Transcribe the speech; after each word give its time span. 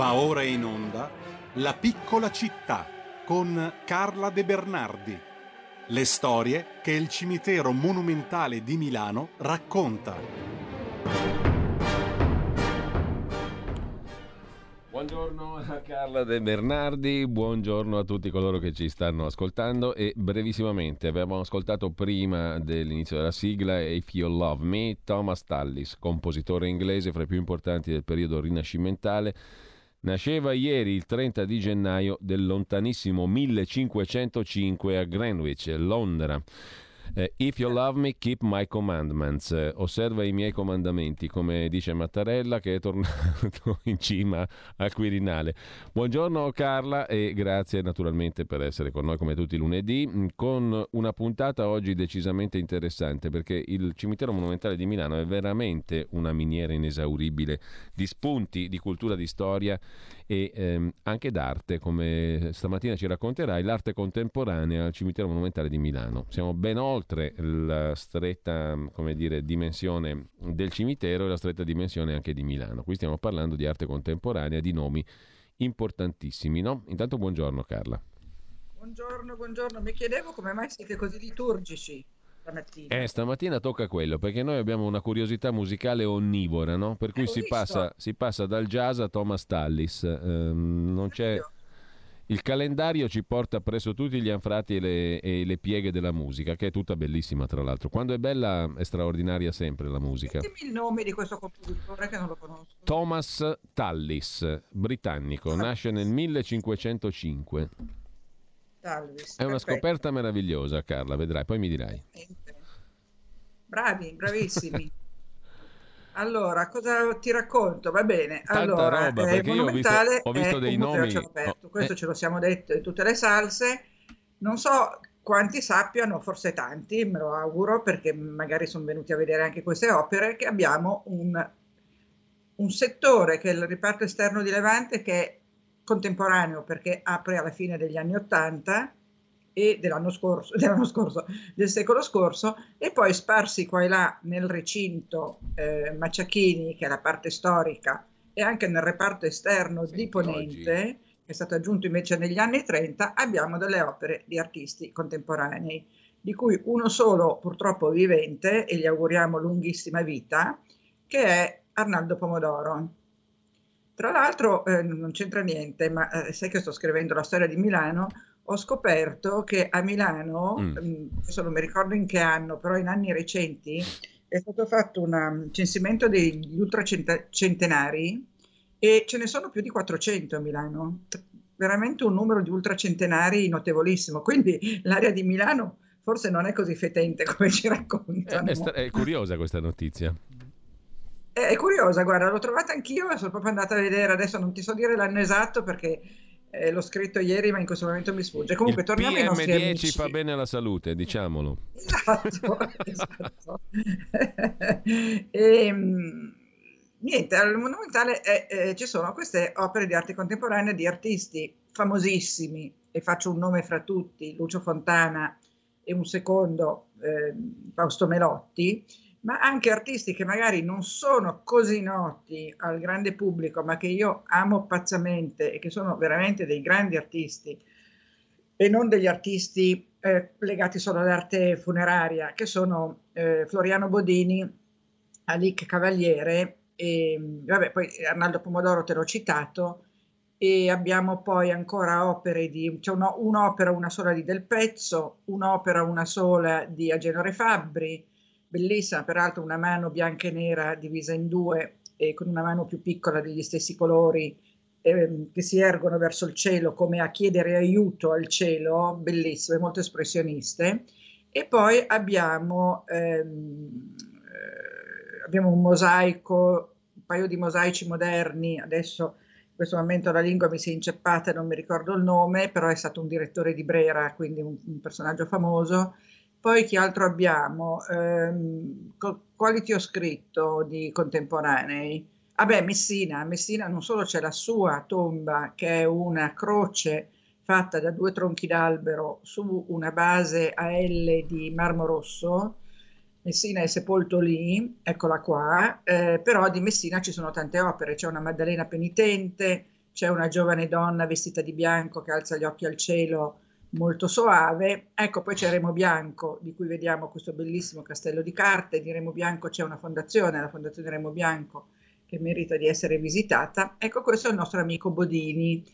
Va 0.00 0.14
ora 0.14 0.42
in 0.42 0.64
onda 0.64 1.10
La 1.56 1.74
piccola 1.74 2.30
città 2.30 2.86
con 3.26 3.70
Carla 3.84 4.30
De 4.30 4.46
Bernardi. 4.46 5.20
Le 5.88 6.04
storie 6.06 6.80
che 6.82 6.92
il 6.92 7.06
cimitero 7.06 7.70
monumentale 7.72 8.62
di 8.62 8.78
Milano 8.78 9.28
racconta. 9.36 10.16
Buongiorno 14.90 15.56
a 15.56 15.80
Carla 15.84 16.24
De 16.24 16.40
Bernardi, 16.40 17.26
buongiorno 17.28 17.98
a 17.98 18.04
tutti 18.04 18.30
coloro 18.30 18.56
che 18.56 18.72
ci 18.72 18.88
stanno 18.88 19.26
ascoltando 19.26 19.94
e 19.94 20.14
brevissimamente 20.16 21.08
abbiamo 21.08 21.40
ascoltato 21.40 21.90
prima 21.90 22.58
dell'inizio 22.58 23.18
della 23.18 23.32
sigla 23.32 23.78
If 23.82 24.14
You 24.14 24.34
Love 24.34 24.64
Me, 24.64 24.96
Thomas 25.04 25.44
Tallis, 25.44 25.98
compositore 25.98 26.68
inglese 26.68 27.12
fra 27.12 27.24
i 27.24 27.26
più 27.26 27.36
importanti 27.36 27.90
del 27.90 28.02
periodo 28.02 28.40
rinascimentale 28.40 29.34
Nasceva 30.02 30.54
ieri 30.54 30.94
il 30.94 31.04
30 31.04 31.44
di 31.44 31.60
gennaio 31.60 32.16
del 32.20 32.46
lontanissimo 32.46 33.26
1505 33.26 34.96
a 34.96 35.04
Greenwich, 35.04 35.66
Londra. 35.76 36.42
Eh, 37.14 37.32
If 37.38 37.58
you 37.58 37.72
love 37.72 37.98
me, 37.98 38.14
keep 38.18 38.42
my 38.42 38.66
commandments. 38.68 39.50
Eh, 39.50 39.72
osserva 39.76 40.22
i 40.24 40.32
miei 40.32 40.52
comandamenti, 40.52 41.26
come 41.26 41.68
dice 41.68 41.92
Mattarella 41.92 42.60
che 42.60 42.76
è 42.76 42.80
tornato 42.80 43.80
in 43.84 43.98
cima 43.98 44.46
al 44.76 44.92
Quirinale. 44.92 45.54
Buongiorno 45.92 46.50
Carla 46.52 47.06
e 47.06 47.32
grazie 47.34 47.82
naturalmente 47.82 48.44
per 48.44 48.62
essere 48.62 48.92
con 48.92 49.06
noi 49.06 49.18
come 49.18 49.34
tutti 49.34 49.56
i 49.56 49.58
lunedì, 49.58 50.06
mm, 50.06 50.26
con 50.36 50.84
una 50.92 51.12
puntata 51.12 51.66
oggi 51.68 51.94
decisamente 51.94 52.58
interessante 52.58 53.28
perché 53.28 53.60
il 53.66 53.92
cimitero 53.96 54.32
monumentale 54.32 54.76
di 54.76 54.86
Milano 54.86 55.18
è 55.18 55.26
veramente 55.26 56.06
una 56.10 56.32
miniera 56.32 56.72
inesauribile 56.72 57.58
di 57.92 58.06
spunti 58.06 58.68
di 58.68 58.78
cultura, 58.78 59.16
di 59.16 59.26
storia 59.26 59.78
e 60.30 60.52
ehm, 60.54 60.92
anche 61.02 61.32
d'arte, 61.32 61.80
come 61.80 62.50
stamattina 62.52 62.94
ci 62.94 63.08
racconterai, 63.08 63.64
l'arte 63.64 63.92
contemporanea 63.92 64.84
al 64.84 64.92
cimitero 64.92 65.26
monumentale 65.26 65.68
di 65.68 65.76
Milano. 65.76 66.26
Siamo 66.28 66.54
ben 66.54 66.78
oltre 66.78 67.34
la 67.36 67.96
stretta 67.96 68.78
dire, 69.16 69.44
dimensione 69.44 70.28
del 70.38 70.70
cimitero 70.70 71.24
e 71.24 71.28
la 71.30 71.36
stretta 71.36 71.64
dimensione 71.64 72.14
anche 72.14 72.32
di 72.32 72.44
Milano. 72.44 72.84
Qui 72.84 72.94
stiamo 72.94 73.18
parlando 73.18 73.56
di 73.56 73.66
arte 73.66 73.86
contemporanea, 73.86 74.60
di 74.60 74.70
nomi 74.70 75.04
importantissimi. 75.56 76.60
No? 76.60 76.84
Intanto 76.86 77.18
buongiorno 77.18 77.64
Carla. 77.64 78.00
Buongiorno, 78.76 79.34
buongiorno. 79.34 79.80
Mi 79.80 79.92
chiedevo 79.92 80.30
come 80.30 80.52
mai 80.52 80.70
siete 80.70 80.94
così 80.94 81.18
liturgici 81.18 82.06
stamattina. 82.50 82.96
Eh, 82.96 83.06
stamattina 83.06 83.60
tocca 83.60 83.86
quello, 83.86 84.18
perché 84.18 84.42
noi 84.42 84.58
abbiamo 84.58 84.84
una 84.84 85.00
curiosità 85.00 85.50
musicale 85.50 86.04
onnivora, 86.04 86.76
no? 86.76 86.96
Per 86.96 87.12
cui 87.12 87.26
si 87.26 87.46
passa, 87.46 87.92
si 87.96 88.14
passa, 88.14 88.46
dal 88.46 88.66
jazz 88.66 88.98
a 88.98 89.08
Thomas 89.08 89.46
Tallis. 89.46 90.02
Eh, 90.02 90.52
non 90.52 91.08
c'è... 91.10 91.40
Il 92.26 92.42
calendario 92.42 93.08
ci 93.08 93.24
porta 93.24 93.60
presso 93.60 93.92
tutti 93.92 94.22
gli 94.22 94.28
anfrati 94.28 94.76
e 94.76 94.80
le, 94.80 95.20
e 95.20 95.44
le, 95.44 95.58
pieghe 95.58 95.90
della 95.90 96.12
musica, 96.12 96.54
che 96.54 96.68
è 96.68 96.70
tutta 96.70 96.94
bellissima 96.94 97.46
tra 97.46 97.60
l'altro. 97.60 97.88
Quando 97.88 98.14
è 98.14 98.18
bella 98.18 98.72
è 98.76 98.84
straordinaria 98.84 99.50
sempre 99.50 99.88
la 99.88 99.98
musica. 99.98 100.38
Dimmi 100.38 100.68
il 100.68 100.70
nome 100.70 101.02
di 101.02 101.10
questo 101.10 101.38
compositore 101.38 102.08
che 102.08 102.16
non 102.16 102.28
lo 102.28 102.36
conosco. 102.36 102.76
Thomas 102.84 103.58
Tallis, 103.74 104.60
britannico, 104.70 105.56
nasce 105.56 105.90
nel 105.90 106.06
1505. 106.06 107.68
Talvis. 108.80 109.36
È 109.36 109.42
una 109.42 109.52
perfetto. 109.52 109.72
scoperta 109.72 110.10
meravigliosa, 110.10 110.82
Carla, 110.82 111.16
vedrai, 111.16 111.44
poi 111.44 111.58
mi 111.58 111.68
dirai. 111.68 112.02
Bravi, 113.66 114.12
bravissimi. 114.14 114.92
Allora, 116.14 116.68
cosa 116.68 117.14
ti 117.14 117.30
racconto? 117.30 117.92
Va 117.92 118.02
bene. 118.02 118.42
Tanta 118.44 118.60
allora, 118.60 119.06
roba, 119.06 119.24
perché 119.24 119.50
io 119.52 119.64
ho 119.64 119.70
visto, 119.70 119.92
ho 120.24 120.32
visto 120.32 120.58
dei 120.58 120.76
nomi. 120.76 121.16
Oh, 121.16 121.68
Questo 121.70 121.92
eh. 121.92 121.96
ce 121.96 122.06
lo 122.06 122.14
siamo 122.14 122.38
detto 122.40 122.74
in 122.74 122.82
tutte 122.82 123.04
le 123.04 123.14
salse. 123.14 123.84
Non 124.38 124.58
so 124.58 124.98
quanti 125.22 125.62
sappiano, 125.62 126.20
forse 126.20 126.52
tanti, 126.52 127.04
me 127.04 127.18
lo 127.18 127.32
auguro, 127.34 127.82
perché 127.82 128.12
magari 128.12 128.66
sono 128.66 128.84
venuti 128.84 129.12
a 129.12 129.16
vedere 129.16 129.44
anche 129.44 129.62
queste 129.62 129.90
opere, 129.90 130.36
che 130.36 130.46
abbiamo 130.46 131.04
un, 131.06 131.50
un 132.56 132.70
settore 132.70 133.38
che 133.38 133.50
è 133.50 133.54
il 133.54 133.66
riparto 133.66 134.04
esterno 134.04 134.42
di 134.42 134.50
Levante 134.50 135.02
che 135.02 135.12
è 135.12 135.39
contemporaneo 135.90 136.62
perché 136.62 137.00
apre 137.02 137.36
alla 137.36 137.50
fine 137.50 137.76
degli 137.76 137.96
anni 137.96 138.14
Ottanta 138.14 138.94
e 139.52 139.78
dell'anno 139.80 140.10
scorso, 140.10 140.54
dell'anno 140.56 140.84
scorso, 140.84 141.26
del 141.56 141.68
secolo 141.68 142.00
scorso, 142.00 142.56
e 142.78 142.92
poi 142.92 143.12
sparsi 143.12 143.66
qua 143.66 143.82
e 143.82 143.88
là 143.88 144.16
nel 144.22 144.46
recinto 144.46 145.40
eh, 145.56 145.92
Macciachini, 145.98 146.76
che 146.76 146.86
è 146.86 146.88
la 146.88 147.00
parte 147.00 147.30
storica, 147.30 148.06
e 148.32 148.40
anche 148.40 148.68
nel 148.68 148.82
reparto 148.82 149.26
esterno 149.26 149.84
Senti 149.84 150.04
di 150.04 150.08
Ponente, 150.08 150.72
oggi. 150.72 150.98
che 151.24 151.26
è 151.26 151.32
stato 151.32 151.56
aggiunto 151.56 151.86
invece 151.86 152.16
negli 152.16 152.38
anni 152.38 152.62
30, 152.62 153.14
abbiamo 153.14 153.58
delle 153.58 153.80
opere 153.80 154.22
di 154.26 154.38
artisti 154.38 154.92
contemporanei, 154.92 155.84
di 156.20 156.34
cui 156.34 156.60
uno 156.66 156.88
solo 156.88 157.38
purtroppo 157.38 157.90
vivente, 157.90 158.64
e 158.64 158.76
gli 158.76 158.86
auguriamo 158.86 159.38
lunghissima 159.38 160.02
vita, 160.02 160.56
che 161.08 161.24
è 161.24 161.60
Arnaldo 161.72 162.14
Pomodoro. 162.14 162.99
Tra 164.00 164.12
l'altro 164.12 164.64
eh, 164.64 164.82
non 164.82 165.10
c'entra 165.10 165.42
niente, 165.42 165.90
ma 165.90 166.08
eh, 166.08 166.32
sai 166.32 166.48
che 166.48 166.60
sto 166.60 166.72
scrivendo 166.72 167.12
la 167.12 167.22
storia 167.22 167.46
di 167.46 167.56
Milano, 167.56 168.06
ho 168.44 168.56
scoperto 168.56 169.44
che 169.44 169.68
a 169.68 169.82
Milano, 169.82 170.56
mm. 170.58 170.78
mm 170.82 171.06
adesso 171.20 171.42
non 171.42 171.52
mi 171.52 171.60
ricordo 171.60 171.94
in 171.94 172.06
che 172.06 172.18
anno, 172.18 172.58
però 172.58 172.78
in 172.78 172.88
anni 172.88 173.12
recenti, 173.12 173.78
è 174.26 174.38
stato 174.38 174.64
fatto 174.64 175.02
un 175.02 175.12
um, 175.12 175.50
censimento 175.50 176.08
degli 176.08 176.58
ultracentenari 176.58 178.26
e 178.78 179.04
ce 179.06 179.18
ne 179.18 179.26
sono 179.26 179.50
più 179.50 179.60
di 179.60 179.68
400 179.68 180.34
a 180.34 180.40
Milano, 180.40 181.00
veramente 181.56 182.04
un 182.04 182.14
numero 182.14 182.40
di 182.40 182.48
ultracentenari 182.48 183.50
notevolissimo, 183.50 184.22
quindi 184.22 184.80
l'area 184.84 185.10
di 185.10 185.24
Milano 185.24 185.76
forse 186.02 186.30
non 186.30 186.46
è 186.46 186.54
così 186.54 186.74
fetente 186.74 187.24
come 187.24 187.50
ci 187.50 187.68
raccontano. 187.68 188.50
È, 188.50 188.56
è, 188.56 188.84
è 188.86 188.90
curiosa 188.90 189.36
questa 189.36 189.60
notizia. 189.60 190.14
È, 191.48 191.56
curiosa, 191.56 192.02
guarda, 192.02 192.30
l'ho 192.30 192.38
trovata 192.38 192.72
anch'io 192.72 193.16
sono 193.16 193.30
proprio 193.30 193.50
andata 193.50 193.74
a 193.74 193.80
vedere, 193.80 194.12
adesso 194.12 194.38
non 194.38 194.52
ti 194.52 194.62
so 194.62 194.74
dire 194.74 194.96
l'anno 194.96 195.20
esatto 195.20 195.62
perché 195.62 196.00
eh, 196.50 196.70
l'ho 196.72 196.80
scritto 196.80 197.20
ieri 197.20 197.52
ma 197.52 197.58
in 197.60 197.66
questo 197.66 197.86
momento 197.86 198.12
mi 198.12 198.22
sfugge. 198.22 198.56
Comunque 198.56 198.82
Il 198.82 198.88
torniamo 198.88 199.16
PM10 199.16 199.18
ai 199.18 199.24
nostri 199.26 199.52
amici. 199.52 199.90
fa 199.92 200.08
bene 200.08 200.32
alla 200.32 200.46
salute, 200.46 200.94
diciamolo. 200.94 201.56
Esatto, 201.74 202.58
esatto. 202.84 203.60
e, 204.10 205.28
ehm, 205.30 206.34
niente, 206.98 207.36
al 207.36 207.56
Monumentale 207.56 208.22
eh, 208.22 208.46
eh, 208.48 208.74
ci 208.74 208.86
sono 208.86 209.12
queste 209.12 209.52
opere 209.56 209.86
di 209.86 209.94
arte 209.94 210.14
contemporanea 210.14 210.72
di 210.72 210.86
artisti 210.86 211.54
famosissimi 211.72 212.74
e 212.90 213.00
faccio 213.00 213.30
un 213.30 213.38
nome 213.38 213.62
fra 213.62 213.80
tutti, 213.80 214.34
Lucio 214.36 214.60
Fontana 214.60 215.38
e 215.82 215.94
un 215.94 216.04
secondo, 216.04 216.88
eh, 217.00 217.34
Fausto 217.74 218.06
Melotti, 218.06 218.84
ma 219.20 219.38
anche 219.38 219.70
artisti 219.70 220.14
che 220.14 220.24
magari 220.24 220.62
non 220.62 220.82
sono 220.82 221.42
così 221.44 221.82
noti 221.82 222.52
al 222.58 222.78
grande 222.80 223.14
pubblico, 223.14 223.62
ma 223.62 223.76
che 223.76 223.88
io 223.88 224.22
amo 224.26 224.66
pazzamente 224.66 225.52
e 225.52 225.58
che 225.58 225.70
sono 225.70 225.96
veramente 225.96 226.46
dei 226.46 226.60
grandi 226.62 226.96
artisti 226.96 227.60
e 228.56 228.68
non 228.68 228.88
degli 228.88 229.06
artisti 229.06 229.88
eh, 230.00 230.30
legati 230.38 230.78
solo 230.78 231.00
all'arte 231.00 231.56
funeraria, 231.56 232.32
che 232.34 232.46
sono 232.46 233.04
eh, 233.12 233.44
Floriano 233.46 233.88
Bodini, 233.88 234.58
Alic 235.24 235.66
Cavaliere 235.66 236.56
e 236.74 237.18
vabbè, 237.20 237.72
poi 237.72 237.88
Arnaldo 238.08 238.40
Pomodoro 238.40 238.84
te 238.84 238.94
l'ho 238.94 239.04
citato 239.04 239.84
e 240.38 240.70
abbiamo 240.70 241.20
poi 241.20 241.50
ancora 241.50 242.08
opere 242.08 242.48
di, 242.48 242.78
c'è 242.80 242.92
cioè 242.92 243.14
un'opera 243.18 243.70
una 243.70 243.90
sola 243.90 244.14
di 244.14 244.24
Del 244.24 244.42
Pezzo, 244.44 245.18
un'opera 245.26 245.82
una 245.82 246.06
sola 246.06 246.64
di 246.64 246.90
Agenore 246.90 247.32
Fabbri, 247.32 248.06
bellissima, 248.50 249.04
peraltro 249.04 249.42
una 249.44 249.56
mano 249.56 249.90
bianca 249.90 250.26
e 250.26 250.32
nera 250.32 250.74
divisa 250.74 251.14
in 251.14 251.28
due 251.28 251.76
e 251.96 252.14
con 252.14 252.26
una 252.26 252.42
mano 252.42 252.66
più 252.66 252.82
piccola 252.82 253.20
degli 253.20 253.42
stessi 253.42 253.76
colori 253.76 254.36
eh, 254.82 255.28
che 255.32 255.42
si 255.42 255.60
ergono 255.60 255.98
verso 255.98 256.26
il 256.26 256.34
cielo 256.34 256.74
come 256.74 257.00
a 257.00 257.10
chiedere 257.10 257.54
aiuto 257.56 258.10
al 258.12 258.26
cielo, 258.26 258.98
bellissime, 259.00 259.58
molto 259.58 259.78
espressioniste. 259.80 260.84
E 261.30 261.44
poi 261.44 261.84
abbiamo, 261.86 262.84
ehm, 262.88 263.94
eh, 264.08 265.24
abbiamo 265.24 265.50
un 265.52 265.60
mosaico, 265.60 266.74
un 266.94 267.04
paio 267.06 267.28
di 267.28 267.36
mosaici 267.36 267.86
moderni, 267.86 268.58
adesso 268.58 269.14
in 269.50 269.54
questo 269.54 269.76
momento 269.76 270.10
la 270.10 270.20
lingua 270.20 270.48
mi 270.48 270.58
si 270.58 270.70
è 270.70 270.72
inceppata 270.72 271.30
e 271.30 271.34
non 271.34 271.46
mi 271.46 271.54
ricordo 271.54 271.94
il 271.94 272.02
nome, 272.02 272.48
però 272.48 272.66
è 272.66 272.74
stato 272.74 273.00
un 273.00 273.06
direttore 273.06 273.54
di 273.54 273.62
Brera, 273.62 274.12
quindi 274.14 274.40
un, 274.40 274.56
un 274.64 274.80
personaggio 274.80 275.26
famoso, 275.26 275.94
poi 276.40 276.64
che 276.64 276.78
altro 276.78 277.04
abbiamo? 277.04 277.84
Eh, 277.86 278.32
quali 279.36 279.62
ti 279.62 279.72
ho 279.72 279.78
scritto 279.78 280.62
di 280.62 280.90
contemporanei? 280.92 282.06
Vabbè, 282.34 282.62
Messina. 282.62 283.24
Messina 283.24 283.68
non 283.68 283.82
solo 283.82 284.04
c'è 284.04 284.20
la 284.20 284.30
sua 284.30 284.82
tomba, 284.86 285.52
che 285.54 285.80
è 285.80 285.84
una 285.84 286.32
croce 286.32 287.10
fatta 287.42 287.80
da 287.80 287.90
due 287.90 288.12
tronchi 288.12 288.46
d'albero 288.46 289.20
su 289.22 289.64
una 289.68 289.90
base 289.92 290.50
a 290.50 290.70
L 290.70 291.26
di 291.26 291.50
marmo 291.54 291.84
rosso. 291.84 292.54
Messina 293.22 293.60
è 293.60 293.66
sepolto 293.66 294.18
lì, 294.18 294.78
eccola 294.82 295.20
qua, 295.20 295.80
eh, 295.84 296.20
però 296.24 296.48
di 296.48 296.60
Messina 296.60 297.02
ci 297.02 297.12
sono 297.12 297.30
tante 297.30 297.60
opere, 297.60 297.94
c'è 297.94 298.06
una 298.06 298.20
Maddalena 298.20 298.64
penitente, 298.64 299.64
c'è 299.92 300.08
una 300.08 300.28
giovane 300.28 300.68
donna 300.68 301.04
vestita 301.04 301.42
di 301.42 301.52
bianco 301.52 302.00
che 302.00 302.12
alza 302.12 302.38
gli 302.38 302.44
occhi 302.44 302.64
al 302.64 302.76
cielo 302.76 303.40
molto 303.70 304.08
soave. 304.08 304.88
Ecco, 304.94 305.22
poi 305.22 305.34
c'è 305.34 305.50
Remo 305.50 305.72
Bianco, 305.72 306.38
di 306.42 306.54
cui 306.54 306.66
vediamo 306.66 307.08
questo 307.08 307.32
bellissimo 307.32 307.82
castello 307.82 308.22
di 308.22 308.32
carte. 308.32 308.80
Di 308.80 308.92
Remo 308.92 309.12
Bianco 309.12 309.48
c'è 309.48 309.62
una 309.62 309.76
fondazione, 309.76 310.40
la 310.40 310.48
Fondazione 310.48 310.90
Remo 310.90 311.10
Bianco, 311.10 311.68
che 312.06 312.18
merita 312.18 312.56
di 312.56 312.66
essere 312.66 312.98
visitata. 312.98 313.76
Ecco, 313.78 314.02
questo 314.02 314.28
è 314.28 314.30
il 314.30 314.36
nostro 314.36 314.60
amico 314.60 314.90
Bodini. 314.90 315.64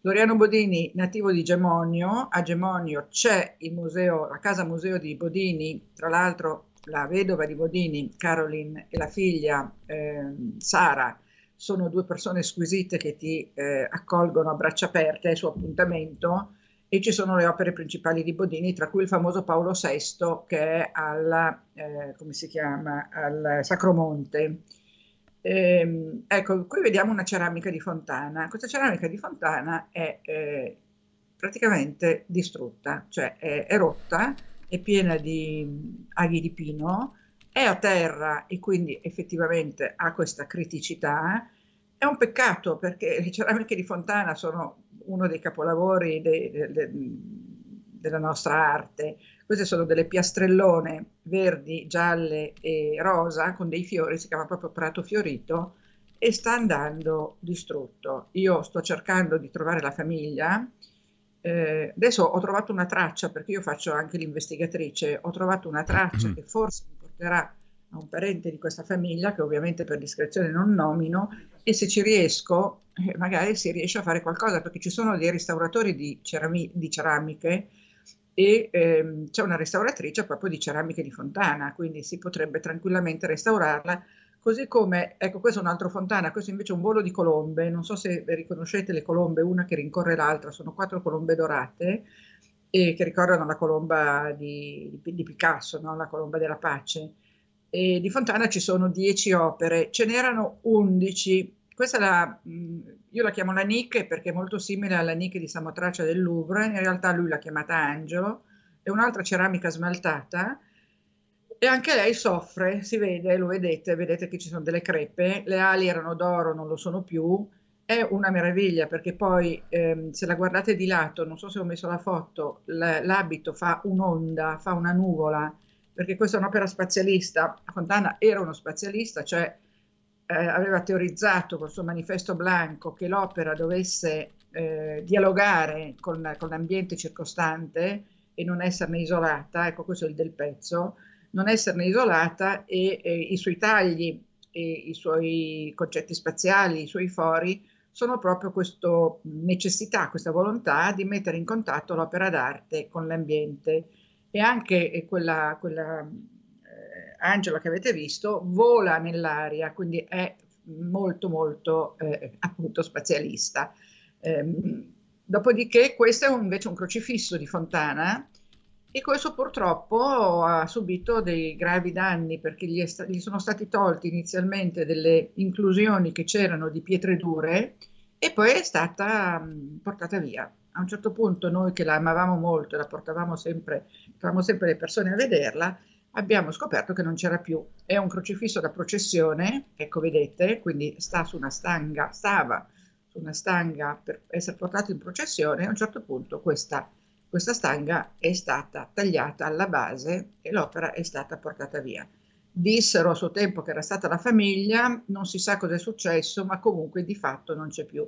Floriano 0.00 0.36
Bodini, 0.36 0.92
nativo 0.94 1.32
di 1.32 1.42
Gemonio, 1.42 2.28
a 2.30 2.42
Gemonio 2.42 3.08
c'è 3.10 3.56
il 3.58 3.72
museo, 3.72 4.28
la 4.28 4.38
casa 4.38 4.64
museo 4.64 4.98
di 4.98 5.16
Bodini, 5.16 5.90
tra 5.94 6.08
l'altro 6.08 6.66
la 6.84 7.06
vedova 7.08 7.44
di 7.46 7.56
Bodini, 7.56 8.14
Caroline, 8.16 8.86
e 8.88 8.98
la 8.98 9.08
figlia 9.08 9.68
eh, 9.86 10.32
Sara, 10.58 11.18
sono 11.56 11.88
due 11.88 12.04
persone 12.04 12.44
squisite 12.44 12.98
che 12.98 13.16
ti 13.16 13.50
eh, 13.54 13.88
accolgono 13.90 14.50
a 14.50 14.54
braccia 14.54 14.86
aperte 14.86 15.30
al 15.30 15.36
suo 15.36 15.48
appuntamento 15.48 16.52
e 16.96 17.00
ci 17.00 17.12
sono 17.12 17.36
le 17.36 17.46
opere 17.46 17.72
principali 17.72 18.22
di 18.22 18.32
Bodini, 18.32 18.72
tra 18.72 18.88
cui 18.88 19.02
il 19.02 19.08
famoso 19.08 19.44
Paolo 19.44 19.72
VI 19.72 20.44
che 20.46 20.58
è 20.58 20.90
alla, 20.92 21.62
eh, 21.74 22.14
come 22.16 22.32
si 22.32 22.48
chiama, 22.48 23.08
al 23.12 23.60
Sacromonte. 23.62 24.62
Ehm, 25.42 26.24
ecco, 26.26 26.66
qui 26.66 26.80
vediamo 26.80 27.12
una 27.12 27.22
ceramica 27.22 27.70
di 27.70 27.80
Fontana. 27.80 28.48
Questa 28.48 28.66
ceramica 28.66 29.06
di 29.08 29.18
Fontana 29.18 29.88
è 29.90 30.20
eh, 30.22 30.76
praticamente 31.36 32.24
distrutta, 32.26 33.04
cioè 33.08 33.36
è, 33.36 33.66
è, 33.66 33.76
rotta, 33.76 34.34
è 34.66 34.78
piena 34.78 35.16
di 35.16 36.04
aghi 36.14 36.40
di 36.40 36.50
pino, 36.50 37.14
è 37.52 37.62
a 37.62 37.76
terra 37.76 38.46
e 38.46 38.58
quindi 38.58 38.98
effettivamente 39.02 39.92
ha 39.94 40.12
questa 40.12 40.46
criticità. 40.46 41.48
È 41.98 42.04
un 42.04 42.16
peccato 42.16 42.76
perché 42.76 43.20
le 43.20 43.30
ceramiche 43.30 43.76
di 43.76 43.84
Fontana 43.84 44.34
sono 44.34 44.84
uno 45.06 45.26
dei 45.28 45.38
capolavori 45.38 46.20
de, 46.20 46.50
de, 46.52 46.72
de, 46.72 46.90
della 48.06 48.18
nostra 48.18 48.54
arte. 48.54 49.16
Queste 49.44 49.64
sono 49.64 49.84
delle 49.84 50.04
piastrellone 50.04 51.04
verdi, 51.22 51.86
gialle 51.86 52.52
e 52.60 52.96
rosa 53.00 53.54
con 53.54 53.68
dei 53.68 53.84
fiori, 53.84 54.18
si 54.18 54.28
chiama 54.28 54.46
proprio 54.46 54.70
prato 54.70 55.02
fiorito 55.02 55.76
e 56.18 56.32
sta 56.32 56.52
andando 56.52 57.36
distrutto. 57.40 58.28
Io 58.32 58.62
sto 58.62 58.80
cercando 58.80 59.38
di 59.38 59.50
trovare 59.50 59.80
la 59.80 59.90
famiglia. 59.90 60.68
Eh, 61.40 61.92
adesso 61.94 62.24
ho 62.24 62.40
trovato 62.40 62.72
una 62.72 62.86
traccia, 62.86 63.30
perché 63.30 63.52
io 63.52 63.60
faccio 63.60 63.92
anche 63.92 64.18
l'investigatrice, 64.18 65.18
ho 65.20 65.30
trovato 65.30 65.68
una 65.68 65.84
traccia 65.84 66.32
che 66.32 66.42
forse 66.42 66.84
mi 66.88 66.96
porterà 66.98 67.54
a 67.96 68.02
un 68.02 68.08
parente 68.08 68.50
di 68.50 68.58
questa 68.58 68.82
famiglia, 68.82 69.34
che 69.34 69.42
ovviamente 69.42 69.84
per 69.84 69.98
discrezione 69.98 70.50
non 70.50 70.74
nomino, 70.74 71.30
e 71.62 71.72
se 71.72 71.88
ci 71.88 72.02
riesco, 72.02 72.82
eh, 72.94 73.16
magari 73.18 73.56
si 73.56 73.72
riesce 73.72 73.98
a 73.98 74.02
fare 74.02 74.22
qualcosa, 74.22 74.60
perché 74.62 74.78
ci 74.78 74.90
sono 74.90 75.16
dei 75.16 75.30
restauratori 75.30 75.94
di, 75.94 76.20
cerami- 76.22 76.70
di 76.72 76.90
ceramiche 76.90 77.68
e 78.38 78.68
ehm, 78.70 79.30
c'è 79.30 79.42
una 79.42 79.56
restauratrice 79.56 80.24
proprio 80.26 80.50
di 80.50 80.60
ceramiche 80.60 81.02
di 81.02 81.10
Fontana, 81.10 81.72
quindi 81.74 82.02
si 82.02 82.18
potrebbe 82.18 82.60
tranquillamente 82.60 83.26
restaurarla. 83.26 84.04
Così 84.38 84.68
come, 84.68 85.14
ecco, 85.18 85.40
questo 85.40 85.58
è 85.58 85.62
un 85.62 85.68
altro 85.68 85.88
Fontana, 85.88 86.30
questo 86.30 86.50
invece 86.50 86.72
è 86.72 86.76
un 86.76 86.82
volo 86.82 87.00
di 87.00 87.10
colombe, 87.10 87.70
non 87.70 87.82
so 87.82 87.96
se 87.96 88.24
riconoscete 88.26 88.92
le 88.92 89.02
colombe, 89.02 89.40
una 89.40 89.64
che 89.64 89.74
rincorre 89.74 90.14
l'altra, 90.14 90.50
sono 90.50 90.72
quattro 90.74 91.00
colombe 91.02 91.34
dorate 91.34 92.04
e 92.68 92.94
che 92.94 93.04
ricordano 93.04 93.46
la 93.46 93.56
colomba 93.56 94.32
di, 94.36 95.00
di 95.02 95.22
Picasso, 95.22 95.80
no? 95.80 95.96
la 95.96 96.06
colomba 96.06 96.36
della 96.36 96.56
pace. 96.56 97.14
E 97.70 98.00
di 98.00 98.10
Fontana 98.10 98.48
ci 98.48 98.60
sono 98.60 98.88
dieci 98.88 99.32
opere, 99.32 99.90
ce 99.90 100.04
n'erano 100.04 100.58
undici. 100.62 101.54
Questa 101.74 101.98
la, 101.98 102.40
io 102.42 103.22
la 103.22 103.30
chiamo 103.30 103.52
la 103.52 103.62
Nick 103.62 104.06
perché 104.06 104.30
è 104.30 104.32
molto 104.32 104.58
simile 104.58 104.94
alla 104.94 105.12
Nick 105.12 105.38
di 105.38 105.48
Samotracia 105.48 106.04
del 106.04 106.22
Louvre, 106.22 106.66
in 106.66 106.78
realtà 106.78 107.12
lui 107.12 107.28
l'ha 107.28 107.38
chiamata 107.38 107.74
Angelo, 107.74 108.44
è 108.82 108.90
un'altra 108.90 109.22
ceramica 109.22 109.68
smaltata. 109.68 110.58
E 111.58 111.66
anche 111.66 111.94
lei 111.94 112.12
soffre, 112.12 112.82
si 112.82 112.98
vede, 112.98 113.36
lo 113.36 113.46
vedete, 113.46 113.94
vedete 113.94 114.28
che 114.28 114.38
ci 114.38 114.48
sono 114.48 114.62
delle 114.62 114.82
crepe, 114.82 115.42
le 115.46 115.58
ali 115.58 115.88
erano 115.88 116.14
d'oro, 116.14 116.54
non 116.54 116.68
lo 116.68 116.76
sono 116.76 117.02
più, 117.02 117.48
è 117.86 118.06
una 118.10 118.30
meraviglia 118.30 118.86
perché 118.88 119.14
poi 119.14 119.62
ehm, 119.68 120.10
se 120.10 120.26
la 120.26 120.34
guardate 120.34 120.74
di 120.74 120.86
lato, 120.86 121.24
non 121.24 121.38
so 121.38 121.48
se 121.48 121.60
ho 121.60 121.64
messo 121.64 121.86
la 121.86 121.98
foto, 121.98 122.62
l'abito 122.66 123.54
fa 123.54 123.80
un'onda, 123.84 124.58
fa 124.58 124.72
una 124.74 124.92
nuvola, 124.92 125.56
perché 125.96 126.14
questa 126.14 126.36
è 126.36 126.40
un'opera 126.40 126.66
spazialista, 126.66 127.58
Fontana 127.72 128.16
era 128.18 128.42
uno 128.42 128.52
spazialista, 128.52 129.24
cioè 129.24 129.56
eh, 130.26 130.34
aveva 130.34 130.82
teorizzato 130.82 131.56
col 131.56 131.70
suo 131.70 131.84
manifesto 131.84 132.34
blanco 132.34 132.92
che 132.92 133.08
l'opera 133.08 133.54
dovesse 133.54 134.32
eh, 134.50 135.02
dialogare 135.06 135.94
con, 135.98 136.36
con, 136.38 136.50
l'ambiente 136.50 136.96
circostante 136.96 138.04
e 138.34 138.44
non 138.44 138.60
esserne 138.60 139.00
isolata, 139.00 139.68
ecco 139.68 139.84
questo 139.84 140.04
è 140.04 140.10
il 140.10 140.14
del 140.14 140.32
pezzo, 140.32 140.96
non 141.30 141.48
esserne 141.48 141.86
isolata 141.86 142.66
e, 142.66 143.00
e 143.02 143.18
i 143.18 143.36
suoi 143.38 143.56
tagli 143.56 144.22
i 144.58 144.94
suoi 144.94 145.72
concetti 145.74 146.14
spaziali, 146.14 146.82
i 146.82 146.86
suoi 146.86 147.08
fori 147.08 147.62
sono 147.90 148.18
proprio 148.18 148.52
questa 148.52 148.88
necessità, 149.22 150.08
questa 150.08 150.30
volontà 150.30 150.92
di 150.92 151.04
mettere 151.04 151.36
in 151.36 151.44
contatto 151.44 151.94
l'opera 151.94 152.30
d'arte 152.30 152.88
con 152.88 153.06
l'ambiente 153.06 153.88
e 154.36 154.40
anche 154.40 155.06
quella, 155.08 155.56
quella 155.58 156.06
Angela 157.20 157.60
che 157.60 157.68
avete 157.68 157.92
visto 157.92 158.42
vola 158.44 158.98
nell'aria, 158.98 159.72
quindi 159.72 160.04
è 160.06 160.34
molto 160.64 161.28
molto 161.28 161.96
eh, 161.98 162.36
appunto 162.40 162.82
spazialista. 162.82 163.72
Ehm, 164.20 164.92
dopodiché 165.24 165.94
questo 165.96 166.26
è 166.26 166.28
un, 166.28 166.42
invece 166.42 166.68
un 166.68 166.74
crocifisso 166.74 167.36
di 167.36 167.46
Fontana 167.46 168.28
e 168.90 169.00
questo 169.00 169.34
purtroppo 169.34 170.42
ha 170.42 170.66
subito 170.66 171.20
dei 171.20 171.56
gravi 171.56 171.92
danni 171.92 172.38
perché 172.38 172.66
gli, 172.66 172.84
sta- 172.86 173.06
gli 173.06 173.20
sono 173.20 173.38
stati 173.38 173.68
tolti 173.68 174.08
inizialmente 174.08 174.84
delle 174.84 175.30
inclusioni 175.34 176.12
che 176.12 176.24
c'erano 176.24 176.68
di 176.68 176.80
pietre 176.80 177.16
dure 177.16 177.76
e 178.18 178.32
poi 178.32 178.50
è 178.50 178.62
stata 178.62 179.38
mh, 179.38 179.80
portata 179.82 180.18
via. 180.18 180.50
A 180.76 180.80
un 180.80 180.88
certo 180.88 181.10
punto 181.10 181.48
noi 181.48 181.72
che 181.72 181.84
la 181.84 181.94
amavamo 181.94 182.36
molto 182.36 182.76
la 182.76 182.84
portavamo 182.84 183.34
sempre, 183.34 183.86
portavamo 184.10 184.42
sempre 184.42 184.68
le 184.68 184.76
persone 184.76 185.10
a 185.10 185.16
vederla, 185.16 185.74
abbiamo 186.10 186.50
scoperto 186.50 186.92
che 186.92 187.02
non 187.02 187.14
c'era 187.14 187.38
più. 187.38 187.64
È 187.86 187.96
un 187.96 188.08
crocifisso 188.08 188.60
da 188.60 188.68
processione, 188.68 189.68
ecco 189.74 190.00
vedete, 190.00 190.60
quindi 190.60 190.94
sta 190.98 191.24
su 191.24 191.38
una 191.38 191.48
stanga, 191.48 192.10
stava 192.12 192.68
su 193.06 193.18
una 193.18 193.32
stanga 193.32 193.98
per 194.02 194.24
essere 194.26 194.58
portato 194.58 194.90
in 194.92 194.98
processione 194.98 195.62
e 195.62 195.66
a 195.66 195.70
un 195.70 195.76
certo 195.76 196.02
punto 196.02 196.40
questa, 196.40 196.86
questa 197.26 197.54
stanga 197.54 198.12
è 198.18 198.34
stata 198.34 198.90
tagliata 198.92 199.46
alla 199.46 199.68
base 199.68 200.32
e 200.42 200.52
l'opera 200.52 200.92
è 200.92 201.02
stata 201.02 201.38
portata 201.38 201.80
via. 201.80 202.06
Dissero 202.52 203.10
a 203.10 203.14
suo 203.14 203.30
tempo 203.30 203.62
che 203.62 203.70
era 203.70 203.82
stata 203.82 204.08
la 204.08 204.18
famiglia, 204.18 205.02
non 205.06 205.24
si 205.24 205.38
sa 205.38 205.56
cosa 205.56 205.74
è 205.74 205.78
successo, 205.78 206.44
ma 206.44 206.58
comunque 206.58 207.02
di 207.02 207.14
fatto 207.14 207.54
non 207.54 207.68
c'è 207.68 207.86
più. 207.86 208.06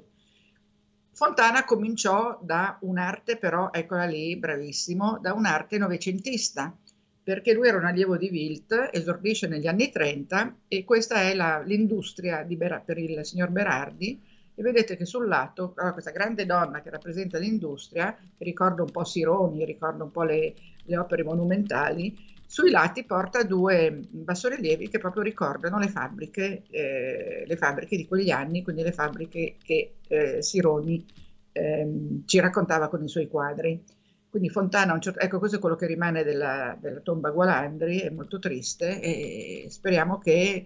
Fontana 1.19 1.65
cominciò 1.65 2.39
da 2.41 2.79
un'arte, 2.83 3.39
però 3.39 3.71
eccola 3.73 4.05
lì, 4.05 4.37
bravissimo, 4.37 5.19
da 5.21 5.33
un'arte 5.33 5.77
novecentista 5.77 6.73
perché 7.21 7.53
lui 7.53 7.67
era 7.67 7.77
un 7.77 7.87
allievo 7.87 8.17
di 8.17 8.29
Wilt, 8.31 8.91
esordisce 8.93 9.49
negli 9.49 9.67
anni 9.67 9.91
30 9.91 10.59
e 10.69 10.85
questa 10.85 11.23
è 11.23 11.35
la, 11.35 11.59
l'industria 11.59 12.45
Ber- 12.45 12.83
per 12.85 12.99
il 12.99 13.27
signor 13.27 13.49
Berardi 13.49 14.23
e 14.55 14.63
vedete 14.63 14.97
che 14.97 15.05
sul 15.07 15.27
lato 15.27 15.73
allora, 15.75 15.93
questa 15.93 16.13
grande 16.13 16.47
donna 16.47 16.83
che 16.83 16.91
rappresenta 16.91 17.37
l'industria, 17.37 18.15
che 18.15 18.45
ricorda 18.45 18.83
un 18.83 18.91
po' 18.93 19.03
Sironi, 19.03 19.65
ricorda 19.65 20.05
un 20.05 20.13
po' 20.13 20.23
le, 20.23 20.55
le 20.85 20.97
opere 20.97 21.25
monumentali, 21.25 22.17
sui 22.51 22.71
lati 22.71 23.05
porta 23.05 23.43
due 23.43 24.01
bassorilievi 24.09 24.89
che 24.89 24.99
proprio 24.99 25.23
ricordano 25.23 25.79
le 25.79 25.89
fabbriche, 25.89 26.63
eh, 26.71 27.45
le 27.47 27.57
fabbriche 27.59 27.95
di 27.95 28.07
quegli 28.07 28.31
anni, 28.31 28.63
quindi 28.63 28.83
le 28.83 28.93
fabbriche 28.93 29.57
che 29.63 29.97
eh, 30.09 30.41
Sironi 30.41 31.05
eh, 31.53 32.23
ci 32.25 32.41
raccontava 32.41 32.89
con 32.89 33.05
i 33.05 33.09
suoi 33.09 33.29
quadri. 33.29 33.85
Quindi 34.31 34.49
Fontana, 34.49 34.99
certo, 34.99 35.21
ecco 35.21 35.39
questo 35.39 35.59
è 35.59 35.61
quello 35.61 35.77
che 35.77 35.87
rimane 35.87 36.25
della, 36.25 36.75
della 36.81 37.01
tomba 37.01 37.31
Gualandri, 37.31 37.99
è 37.99 38.09
molto 38.09 38.39
triste 38.39 38.99
e 38.99 39.67
speriamo 39.69 40.17
che 40.17 40.65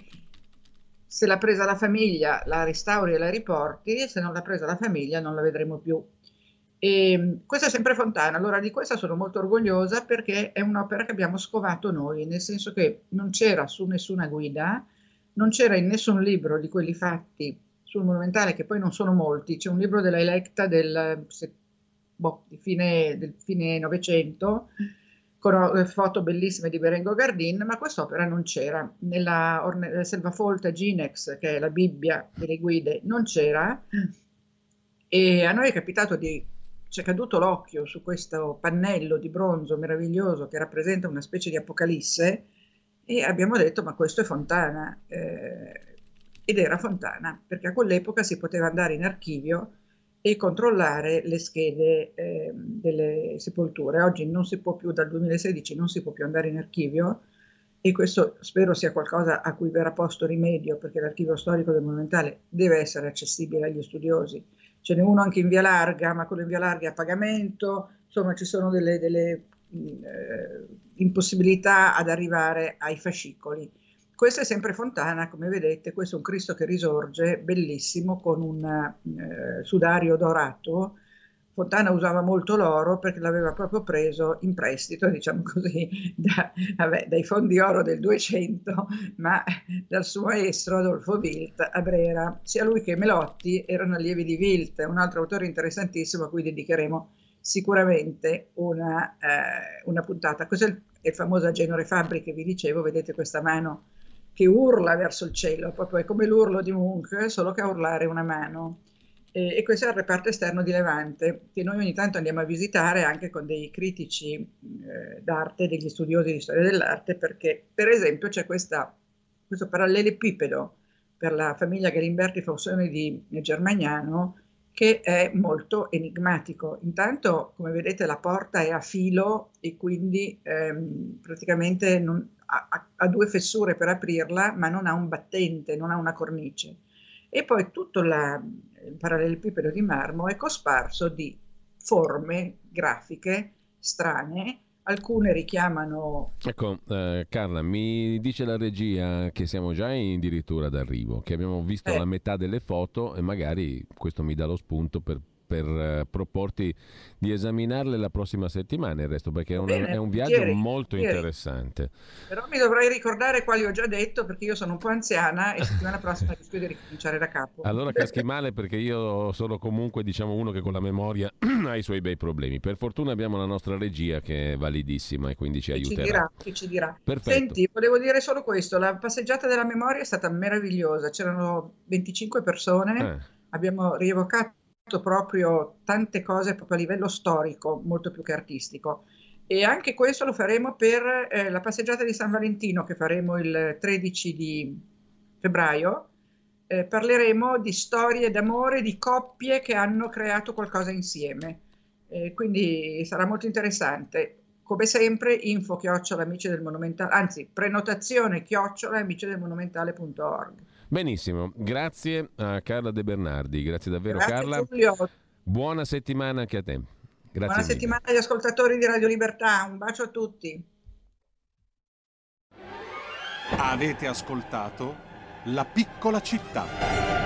se 1.05 1.27
l'ha 1.27 1.37
presa 1.37 1.65
la 1.65 1.75
famiglia 1.75 2.45
la 2.47 2.63
restauri 2.63 3.15
e 3.15 3.19
la 3.19 3.29
riporti 3.29 3.97
e 3.97 4.07
se 4.07 4.21
non 4.21 4.33
l'ha 4.33 4.43
presa 4.43 4.67
la 4.67 4.77
famiglia 4.77 5.19
non 5.19 5.35
la 5.35 5.43
vedremo 5.43 5.79
più. 5.79 6.01
E 6.85 7.39
questa 7.47 7.69
è 7.69 7.71
sempre 7.71 7.95
Fontana, 7.95 8.39
allora 8.39 8.59
di 8.59 8.73
questa 8.73 8.97
sono 8.97 9.15
molto 9.15 9.39
orgogliosa 9.39 10.05
perché 10.05 10.51
è 10.51 10.63
un'opera 10.63 11.05
che 11.05 11.13
abbiamo 11.13 11.37
scovato 11.37 11.93
noi, 11.93 12.27
nel 12.27 12.41
senso 12.41 12.73
che 12.73 13.03
non 13.11 13.31
c'era 13.31 13.69
su 13.69 13.87
nessuna 13.87 14.27
guida, 14.27 14.85
non 15.35 15.51
c'era 15.51 15.77
in 15.77 15.87
nessun 15.87 16.21
libro 16.21 16.59
di 16.59 16.69
quelli 16.69 16.93
fatti 16.93 17.57
sul 17.85 18.03
monumentale, 18.03 18.55
che 18.55 18.65
poi 18.65 18.81
non 18.81 18.93
sono 18.93 19.13
molti, 19.13 19.59
c'è 19.59 19.71
un 19.71 19.79
libro 19.79 20.01
della 20.01 20.19
Electa 20.19 20.67
del 20.67 21.25
boh, 22.17 22.47
fine, 22.59 23.17
del 23.17 23.35
fine 23.39 23.79
Novecento, 23.79 24.71
con 25.39 25.77
eh, 25.77 25.87
foto 25.87 26.23
bellissime 26.23 26.69
di 26.69 26.81
Berengo 26.81 27.15
Gardin, 27.15 27.63
ma 27.65 27.79
quest'opera 27.79 28.27
non 28.27 28.43
c'era. 28.43 28.93
Nella, 28.99 29.73
nella 29.77 30.03
Selvafolta 30.03 30.73
Ginex, 30.73 31.39
che 31.39 31.55
è 31.55 31.59
la 31.61 31.71
Bibbia 31.71 32.29
delle 32.35 32.59
guide, 32.59 33.03
non 33.05 33.23
c'era. 33.23 33.81
E 35.07 35.45
a 35.45 35.53
noi 35.53 35.69
è 35.69 35.73
capitato 35.73 36.17
di 36.17 36.45
ci 36.93 37.01
è 37.01 37.05
caduto 37.05 37.39
l'occhio 37.39 37.87
su 37.87 38.03
questo 38.03 38.59
pannello 38.61 39.17
di 39.17 39.31
bronzo 39.31 39.79
meraviglioso 39.79 40.47
che 40.47 40.59
rappresenta 40.59 41.09
una 41.09 41.23
specie 41.23 41.49
di 41.49 41.57
apocalisse 41.57 42.45
e 43.07 43.23
abbiamo 43.23 43.57
detto 43.57 43.83
ma 43.83 43.95
questo 43.95 44.21
è 44.21 44.25
Fontana 44.25 45.01
eh, 45.07 45.97
ed 46.45 46.59
era 46.59 46.77
Fontana 46.77 47.43
perché 47.47 47.69
a 47.69 47.73
quell'epoca 47.73 48.23
si 48.23 48.37
poteva 48.37 48.67
andare 48.67 48.93
in 48.93 49.05
archivio 49.05 49.71
e 50.21 50.37
controllare 50.37 51.23
le 51.25 51.39
schede 51.39 52.13
eh, 52.13 52.53
delle 52.55 53.37
sepolture. 53.39 54.03
Oggi 54.03 54.27
non 54.27 54.45
si 54.45 54.59
può 54.59 54.77
più, 54.77 54.93
dal 54.93 55.09
2016 55.09 55.75
non 55.75 55.89
si 55.89 56.03
può 56.03 56.13
più 56.13 56.27
andare 56.27 56.49
in 56.49 56.59
archivio 56.59 57.23
e 57.81 57.91
questo 57.93 58.37
spero 58.41 58.75
sia 58.75 58.93
qualcosa 58.93 59.41
a 59.41 59.55
cui 59.55 59.71
verrà 59.71 59.93
posto 59.93 60.27
rimedio 60.27 60.77
perché 60.77 61.01
l'archivio 61.01 61.37
storico 61.37 61.73
del 61.73 61.81
Monumentale 61.81 62.41
deve 62.51 62.81
essere 62.81 63.07
accessibile 63.07 63.65
agli 63.65 63.83
studiosi 63.83 64.45
ce 64.83 64.95
n'è 64.95 65.01
uno 65.01 65.23
anche 65.23 65.41
in 65.41 65.49
via 65.49 65.63
larga, 65.63 66.13
ma 66.13 66.27
quello 66.27 66.43
in 66.43 66.49
via 66.49 66.59
larga 66.59 66.89
è 66.89 66.91
a 66.91 66.95
pagamento, 66.95 67.91
insomma 68.07 68.35
ci 68.35 68.45
sono 68.45 68.69
delle, 68.69 68.99
delle 68.99 69.31
eh, 69.71 70.67
impossibilità 70.97 71.97
ad 71.97 72.09
arrivare 72.09 72.75
ai 72.79 72.99
fascicoli. 72.99 73.71
Questo 74.15 74.41
è 74.43 74.45
sempre 74.45 74.73
Fontana, 74.75 75.29
come 75.29 75.49
vedete, 75.49 75.93
questo 75.93 76.15
è 76.15 76.19
un 76.19 76.25
Cristo 76.25 76.55
che 76.55 76.65
risorge, 76.65 77.39
bellissimo, 77.39 78.21
con 78.21 78.41
un 78.43 78.65
eh, 78.65 79.65
sudario 79.65 80.17
dorato, 80.17 80.99
Fontana 81.55 81.91
usava 81.91 82.23
molto 82.23 82.57
l'oro 82.57 82.99
perché 82.99 83.21
l'aveva 83.21 83.53
proprio 83.53 83.83
preso 83.83 84.39
in 84.41 84.55
prestito, 84.55 85.09
diciamo 85.09 85.43
così, 85.53 86.15
da, 86.17 86.51
vabbè, 86.77 87.07
dai 87.09 87.25
fondi 87.25 87.59
oro 87.59 87.83
del 87.83 88.01
200, 88.01 88.87
ma 89.17 89.43
dal 89.87 90.05
suo 90.05 90.23
maestro 90.23 90.79
Adolfo 90.79 91.19
Wilt 91.19 91.61
a 91.61 91.83
Brera. 91.83 92.41
Sia 92.43 92.65
lui 92.65 92.83
che 92.83 92.97
Melotti 92.97 93.65
erano 93.67 93.97
allievi 93.97 94.25
di 94.25 94.37
Wilt, 94.37 94.79
un 94.89 94.99
altro 94.99 95.21
autore 95.21 95.47
interessantissimo 95.47 96.25
a 96.25 96.31
cui 96.31 96.43
dedicheremo 96.43 97.11
sicuramente 97.39 98.51
una, 98.55 99.17
eh, 99.19 99.83
una 99.85 100.01
puntata. 100.01 100.47
Questo 100.47 100.67
è 100.67 100.69
il, 100.69 100.83
il 101.03 101.15
famoso 101.15 101.51
Genore 101.51 101.85
Fabri 101.85 102.23
che 102.23 102.33
vi 102.33 102.45
dicevo, 102.45 102.81
vedete 102.81 103.13
questa 103.13 103.43
mano 103.43 103.85
che 104.33 104.47
urla 104.47 104.97
verso 104.97 105.27
il 105.27 105.35
cielo, 105.35 105.73
proprio 105.73 105.99
è 105.99 106.05
come 106.05 106.27
l'urlo 106.27 106.63
di 106.63 106.73
Munch, 106.73 107.31
solo 107.31 107.53
che 107.53 107.61
a 107.61 107.69
urlare 107.69 108.07
una 108.07 108.23
mano. 108.23 108.79
E, 109.33 109.57
e 109.57 109.63
questo 109.63 109.87
è 109.87 109.89
il 109.89 109.95
reparto 109.95 110.29
esterno 110.29 110.63
di 110.63 110.71
Levante, 110.71 111.49
che 111.53 111.63
noi 111.63 111.79
ogni 111.79 111.95
tanto 111.95 112.19
andiamo 112.19 112.41
a 112.41 112.45
visitare 112.45 113.03
anche 113.03 113.31
con 113.31 113.47
dei 113.47 113.71
critici 113.71 114.35
eh, 114.35 115.23
d'arte, 115.23 115.69
degli 115.69 115.89
studiosi 115.89 116.33
di 116.33 116.41
storia 116.41 116.63
dell'arte, 116.63 117.17
perché 117.17 117.65
per 117.73 117.89
esempio 117.89 118.29
c'è 118.29 118.45
questa, 118.45 118.95
questo 119.47 119.69
parallelepipedo 119.69 120.77
per 121.17 121.33
la 121.33 121.55
famiglia 121.55 121.89
Galimberti 121.89 122.43
Faussone 122.43 122.89
di 122.89 123.25
Germagnano, 123.29 124.37
che 124.73 125.01
è 125.01 125.31
molto 125.35 125.91
enigmatico. 125.91 126.79
Intanto, 126.83 127.53
come 127.57 127.71
vedete, 127.71 128.07
la 128.07 128.17
porta 128.17 128.61
è 128.61 128.71
a 128.71 128.81
filo 128.81 129.51
e 129.61 129.77
quindi 129.77 130.39
ehm, 130.43 131.21
praticamente 131.23 131.99
non, 131.99 132.27
ha, 132.47 132.69
ha, 132.97 133.09
due 133.09 133.29
fessure 133.29 133.77
per 133.77 133.89
aprirla, 133.89 134.53
ma 134.53 134.69
non 134.69 134.87
ha 134.87 134.95
un 134.95 135.09
battente, 135.09 135.77
non 135.77 135.91
ha 135.91 135.97
una 135.97 136.13
cornice. 136.13 136.77
E 137.29 137.45
poi 137.45 137.71
tutto 137.71 138.03
la, 138.03 138.43
il 138.87 138.97
parallelepipedo 138.97 139.71
di 139.71 139.83
marmo 139.83 140.29
è 140.29 140.37
cosparso 140.37 141.09
di 141.09 141.39
forme 141.79 142.59
grafiche 142.71 143.53
strane, 143.79 144.61
alcune 144.85 145.33
richiamano... 145.33 146.35
Ecco, 146.45 146.79
eh, 146.89 147.27
Carla, 147.29 147.63
mi 147.63 148.21
dice 148.21 148.45
la 148.45 148.57
regia 148.57 149.31
che 149.31 149.47
siamo 149.47 149.73
già 149.73 149.89
addirittura 149.89 150.69
d'arrivo, 150.69 151.21
che 151.23 151.35
abbiamo 151.35 151.63
visto 151.63 151.91
eh. 151.91 151.99
la 151.99 152.05
metà 152.05 152.37
delle 152.37 152.61
foto 152.61 153.15
e 153.15 153.21
magari 153.21 153.85
questo 153.95 154.23
mi 154.23 154.35
dà 154.35 154.47
lo 154.47 154.57
spunto 154.57 155.01
per 155.01 155.21
per 155.53 155.67
uh, 155.67 156.07
proporti 156.09 156.75
di 157.19 157.31
esaminarle 157.31 157.97
la 157.99 158.09
prossima 158.09 158.49
settimana 158.49 159.03
il 159.03 159.09
resto 159.09 159.31
perché 159.31 159.55
è, 159.55 159.59
una, 159.59 159.75
Bene, 159.75 159.89
è 159.89 159.97
un 159.97 160.09
viaggio 160.09 160.37
ieri, 160.37 160.55
molto 160.55 160.97
ieri. 160.97 161.09
interessante. 161.09 161.91
Però 162.29 162.47
mi 162.51 162.59
dovrei 162.59 162.89
ricordare 162.89 163.45
quali 163.45 163.65
ho 163.65 163.71
già 163.71 163.87
detto 163.87 164.25
perché 164.25 164.47
io 164.47 164.55
sono 164.55 164.73
un 164.73 164.79
po' 164.79 164.89
anziana 164.89 165.55
e 165.55 165.65
settimana 165.65 165.99
prossima 165.99 166.33
rischio 166.39 166.59
di 166.59 166.67
ricominciare 166.69 167.19
da 167.19 167.29
capo. 167.29 167.63
Allora 167.63 167.93
caschi 167.93 168.23
male 168.23 168.53
perché 168.53 168.77
io 168.77 169.33
sono 169.33 169.59
comunque 169.59 170.03
diciamo 170.03 170.33
uno 170.33 170.51
che 170.51 170.61
con 170.61 170.73
la 170.73 170.81
memoria 170.81 171.31
ha 171.67 171.77
i 171.77 171.83
suoi 171.83 172.01
bei 172.01 172.17
problemi. 172.17 172.61
Per 172.61 172.77
fortuna 172.77 173.13
abbiamo 173.13 173.37
la 173.37 173.47
nostra 173.47 173.77
regia 173.77 174.21
che 174.21 174.55
è 174.55 174.57
validissima 174.57 175.31
e 175.31 175.37
quindi 175.37 175.61
ci 175.61 175.73
aiuterà. 175.73 176.03
Ci 176.03 176.11
dirà, 176.11 176.31
che 176.37 176.53
ci 176.53 176.69
dirà. 176.69 176.99
Perfetto. 177.03 177.37
Senti, 177.37 177.69
volevo 177.73 177.99
dire 177.99 178.21
solo 178.21 178.43
questo, 178.43 178.79
la 178.79 178.97
passeggiata 178.97 179.47
della 179.47 179.65
memoria 179.65 180.01
è 180.01 180.05
stata 180.05 180.31
meravigliosa, 180.31 181.11
c'erano 181.11 181.75
25 181.85 182.43
persone, 182.43 183.01
eh. 183.01 183.19
abbiamo 183.51 183.97
rievocato 184.93 185.01
proprio 185.01 185.77
tante 185.85 186.23
cose 186.23 186.55
proprio 186.55 186.77
a 186.77 186.81
livello 186.81 187.09
storico, 187.09 187.81
molto 187.83 188.11
più 188.11 188.23
che 188.23 188.33
artistico. 188.33 189.05
E 189.47 189.65
anche 189.65 189.95
questo 189.95 190.25
lo 190.25 190.33
faremo 190.33 190.75
per 190.75 191.29
eh, 191.31 191.51
la 191.51 191.61
passeggiata 191.61 192.05
di 192.05 192.13
San 192.13 192.31
Valentino 192.31 192.85
che 192.85 192.95
faremo 192.95 193.39
il 193.39 193.79
13 193.81 194.35
di 194.35 194.81
febbraio. 195.41 196.09
Eh, 196.67 196.85
parleremo 196.85 197.59
di 197.59 197.73
storie 197.73 198.31
d'amore 198.31 198.83
di 198.83 198.99
coppie 198.99 199.61
che 199.61 199.75
hanno 199.75 200.09
creato 200.09 200.55
qualcosa 200.55 200.91
insieme. 200.91 201.61
Eh, 202.09 202.33
quindi 202.35 203.05
sarà 203.05 203.27
molto 203.27 203.47
interessante. 203.47 204.37
Come 204.63 204.87
sempre, 204.87 205.35
info 205.35 205.77
chiocciola 205.77 206.23
amici 206.23 206.49
del 206.49 206.63
monumentale, 206.63 207.13
anzi, 207.13 207.49
prenotazione 207.53 208.43
chiocciola 208.43 208.99
amici 208.99 209.27
del 209.27 209.39
monumentale.org. 209.39 210.55
Benissimo, 210.93 211.51
grazie 211.57 212.33
a 212.37 212.61
Carla 212.61 212.91
De 212.91 213.03
Bernardi, 213.03 213.63
grazie 213.63 213.91
davvero 213.91 214.19
grazie 214.19 214.35
Carla. 214.35 214.63
Giulio. 214.63 214.95
Buona 215.43 215.87
settimana 215.87 216.43
anche 216.43 216.59
a 216.59 216.63
te. 216.63 216.73
Grazie 216.75 217.31
Buona 217.33 217.57
mille. 217.57 217.63
settimana 217.63 218.03
agli 218.05 218.17
ascoltatori 218.17 218.77
di 218.77 218.85
Radio 218.85 219.09
Libertà, 219.09 219.67
un 219.71 219.79
bacio 219.79 220.03
a 220.03 220.09
tutti. 220.09 220.63
Avete 223.57 224.07
ascoltato 224.07 224.95
La 225.45 225.65
piccola 225.65 226.21
città. 226.21 227.22